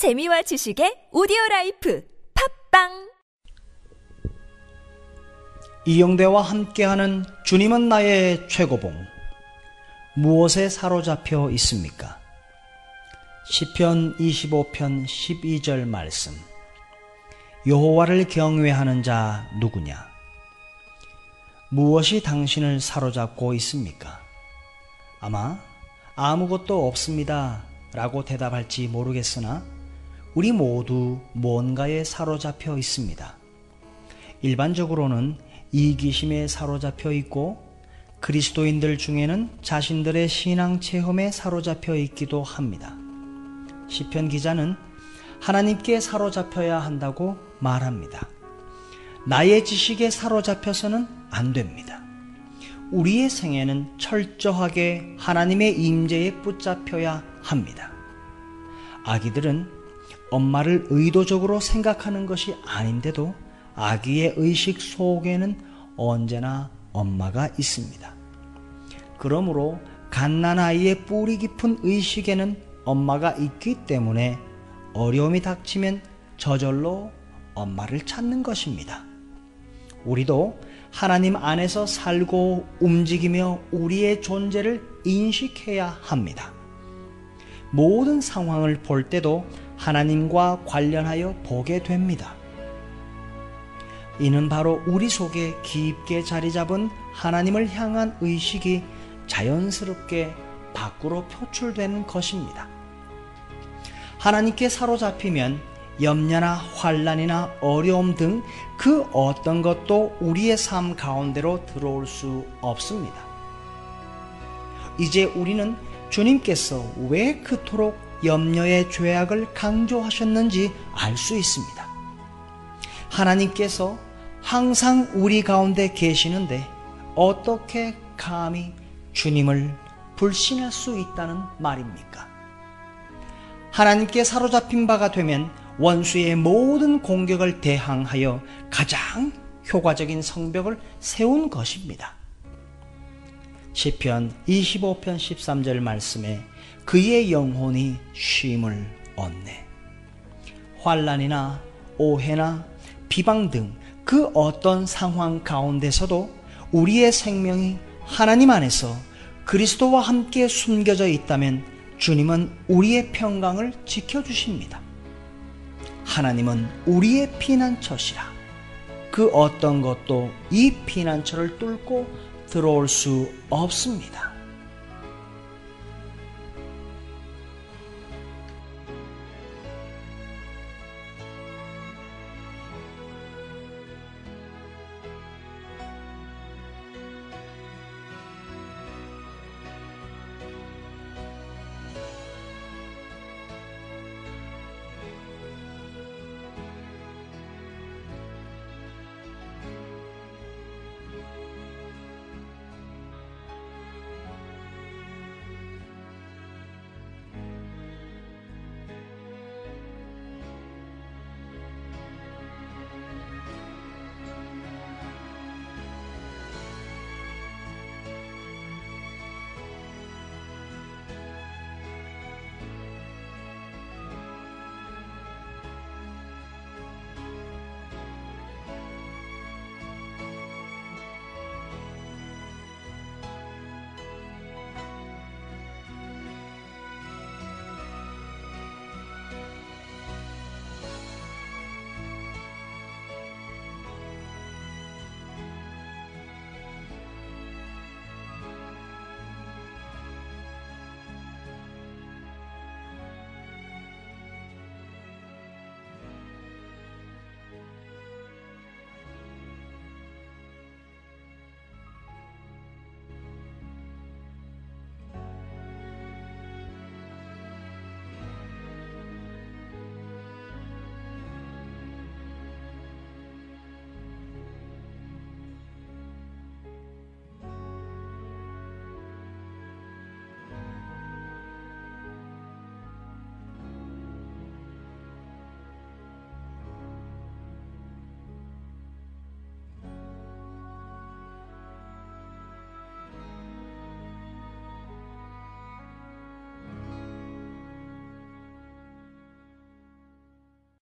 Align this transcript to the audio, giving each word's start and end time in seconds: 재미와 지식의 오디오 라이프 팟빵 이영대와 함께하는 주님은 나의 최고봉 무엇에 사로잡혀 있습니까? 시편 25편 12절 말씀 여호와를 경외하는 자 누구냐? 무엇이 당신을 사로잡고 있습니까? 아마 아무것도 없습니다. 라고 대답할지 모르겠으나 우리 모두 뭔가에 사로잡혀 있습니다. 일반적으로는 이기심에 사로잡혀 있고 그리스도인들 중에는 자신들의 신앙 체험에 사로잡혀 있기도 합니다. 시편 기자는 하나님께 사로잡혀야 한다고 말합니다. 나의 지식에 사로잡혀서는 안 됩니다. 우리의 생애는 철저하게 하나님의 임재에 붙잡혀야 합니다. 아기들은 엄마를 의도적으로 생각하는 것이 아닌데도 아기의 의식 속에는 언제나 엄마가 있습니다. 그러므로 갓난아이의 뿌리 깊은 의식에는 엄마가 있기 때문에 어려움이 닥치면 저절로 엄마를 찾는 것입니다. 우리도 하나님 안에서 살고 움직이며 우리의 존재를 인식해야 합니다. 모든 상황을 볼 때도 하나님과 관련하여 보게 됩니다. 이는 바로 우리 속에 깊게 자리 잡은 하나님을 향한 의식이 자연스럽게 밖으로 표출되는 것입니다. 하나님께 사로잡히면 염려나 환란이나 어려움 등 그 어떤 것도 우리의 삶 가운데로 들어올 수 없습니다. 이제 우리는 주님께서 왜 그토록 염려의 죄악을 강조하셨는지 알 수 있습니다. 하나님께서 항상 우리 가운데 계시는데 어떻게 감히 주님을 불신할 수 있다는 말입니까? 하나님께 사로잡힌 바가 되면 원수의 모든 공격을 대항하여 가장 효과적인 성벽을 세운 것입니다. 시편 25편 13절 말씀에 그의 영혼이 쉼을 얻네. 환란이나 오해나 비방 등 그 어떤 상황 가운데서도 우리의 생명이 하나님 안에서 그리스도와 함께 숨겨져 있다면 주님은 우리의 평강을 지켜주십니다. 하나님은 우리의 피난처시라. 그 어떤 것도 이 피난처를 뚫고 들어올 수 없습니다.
재미와 0.00 0.40
지식의 0.40 1.08
오디오 1.12 1.36
라이프 1.50 2.02
팟빵 2.70 3.10
이영대와 5.84 6.40
함께하는 6.40 7.26
주님은 7.44 7.90
나의 7.90 8.48
최고봉 8.48 8.94
무엇에 10.16 10.70
사로잡혀 10.70 11.50
있습니까? 11.50 12.18
시편 13.50 14.16
25편 14.16 15.04
12절 15.04 15.86
말씀 15.86 16.32
여호와를 17.66 18.26
경외하는 18.28 19.02
자 19.02 19.50
누구냐? 19.60 20.08
무엇이 21.68 22.22
당신을 22.22 22.80
사로잡고 22.80 23.52
있습니까? 23.52 24.18
아마 25.20 25.58
아무것도 26.16 26.88
없습니다. 26.88 27.64
라고 27.92 28.24
대답할지 28.24 28.88
모르겠으나 28.88 29.79
우리 30.34 30.52
모두 30.52 31.18
뭔가에 31.32 32.04
사로잡혀 32.04 32.78
있습니다. 32.78 33.36
일반적으로는 34.42 35.36
이기심에 35.72 36.46
사로잡혀 36.46 37.10
있고 37.12 37.68
그리스도인들 38.20 38.96
중에는 38.96 39.50
자신들의 39.62 40.28
신앙 40.28 40.78
체험에 40.78 41.32
사로잡혀 41.32 41.96
있기도 41.96 42.44
합니다. 42.44 42.94
시편 43.88 44.28
기자는 44.28 44.76
하나님께 45.40 46.00
사로잡혀야 46.00 46.78
한다고 46.78 47.36
말합니다. 47.58 48.28
나의 49.26 49.64
지식에 49.64 50.10
사로잡혀서는 50.10 51.08
안 51.30 51.52
됩니다. 51.52 52.02
우리의 52.92 53.30
생애는 53.30 53.98
철저하게 53.98 55.16
하나님의 55.18 55.80
임재에 55.80 56.40
붙잡혀야 56.42 57.22
합니다. 57.42 57.92
아기들은 59.04 59.79
엄마를 60.30 60.86
의도적으로 60.90 61.60
생각하는 61.60 62.26
것이 62.26 62.54
아닌데도 62.66 63.34
아기의 63.74 64.34
의식 64.36 64.80
속에는 64.80 65.60
언제나 65.96 66.70
엄마가 66.92 67.48
있습니다. 67.58 68.14
그러므로 69.18 69.78
갓난아이의 70.10 71.04
뿌리 71.06 71.38
깊은 71.38 71.78
의식에는 71.82 72.56
엄마가 72.84 73.32
있기 73.32 73.86
때문에 73.86 74.38
어려움이 74.94 75.40
닥치면 75.42 76.02
저절로 76.36 77.10
엄마를 77.54 78.00
찾는 78.00 78.42
것입니다. 78.42 79.04
우리도 80.04 80.58
하나님 80.90 81.36
안에서 81.36 81.86
살고 81.86 82.66
움직이며 82.80 83.60
우리의 83.70 84.22
존재를 84.22 84.82
인식해야 85.04 85.98
합니다. 86.00 86.52
모든 87.70 88.20
상황을 88.20 88.82
볼 88.82 89.04
때도 89.04 89.44
하나님과 89.80 90.60
관련하여 90.66 91.34
보게 91.44 91.82
됩니다. 91.82 92.34
이는 94.18 94.48
바로 94.48 94.82
우리 94.86 95.08
속에 95.08 95.56
깊게 95.62 96.24
자리 96.24 96.52
잡은 96.52 96.90
하나님을 97.14 97.70
향한 97.74 98.16
의식이 98.20 98.82
자연스럽게 99.26 100.34
밖으로 100.74 101.24
표출되는 101.28 102.06
것입니다. 102.06 102.68
하나님께 104.18 104.68
사로잡히면 104.68 105.60
염려나 106.02 106.54
환란이나 106.54 107.50
어려움 107.60 108.14
등 108.14 108.42
그 108.80 109.02
어떤 109.12 109.60
것도 109.60 110.16
우리의 110.20 110.56
삶 110.56 110.96
가운데로 110.96 111.66
들어올 111.66 112.06
수 112.06 112.46
없습니다. 112.62 113.14
이제 114.98 115.24
우리는 115.24 115.76
주님께서 116.08 116.82
왜 117.10 117.40
그토록 117.40 117.94
염려의 118.24 118.90
죄악을 118.90 119.54
강조하셨는지 119.54 120.72
알 120.94 121.16
수 121.16 121.36
있습니다. 121.36 121.88
하나님께서 123.08 123.98
항상 124.42 125.10
우리 125.14 125.42
가운데 125.42 125.92
계시는데 125.92 126.66
어떻게 127.14 127.96
감히 128.16 128.72
주님을 129.12 129.74
불신할 130.16 130.70
수 130.70 130.98
있다는 130.98 131.38
말입니까? 131.58 132.28
하나님께 133.72 134.24
사로잡힌 134.24 134.86
바가 134.86 135.10
되면 135.10 135.50
원수의 135.78 136.36
모든 136.36 137.00
공격을 137.00 137.60
대항하여 137.60 138.40
가장 138.70 139.32
효과적인 139.72 140.22
성벽을 140.22 140.78
세운 140.98 141.48
것입니다. 141.48 142.19
시편 143.72 144.32
25편 144.48 145.16
13절 145.16 145.80
말씀에 145.80 146.40
그의 146.84 147.32
영혼이 147.32 147.96
쉼을 148.12 148.86
얻네. 149.16 149.64
환란이나 150.80 151.62
오해나 151.98 152.64
비방 153.08 153.50
등 153.50 153.80
그 154.10 154.28
어떤 154.34 154.86
상황 154.86 155.44
가운데서도 155.44 156.34
우리의 156.72 157.12
생명이 157.12 157.76
하나님 158.02 158.50
안에서 158.50 158.96
그리스도와 159.44 160.00
함께 160.00 160.48
숨겨져 160.48 161.06
있다면 161.06 161.64
주님은 161.96 162.50
우리의 162.66 163.12
평강을 163.12 163.72
지켜주십니다. 163.84 164.80
하나님은 166.04 166.68
우리의 166.86 167.30
피난처시라. 167.38 168.20
그 169.12 169.28
어떤 169.28 169.80
것도 169.80 170.30
이 170.50 170.72
피난처를 170.86 171.60
뚫고 171.60 172.08
들어올 172.50 172.88
수 172.88 173.28
없습니다. 173.48 174.29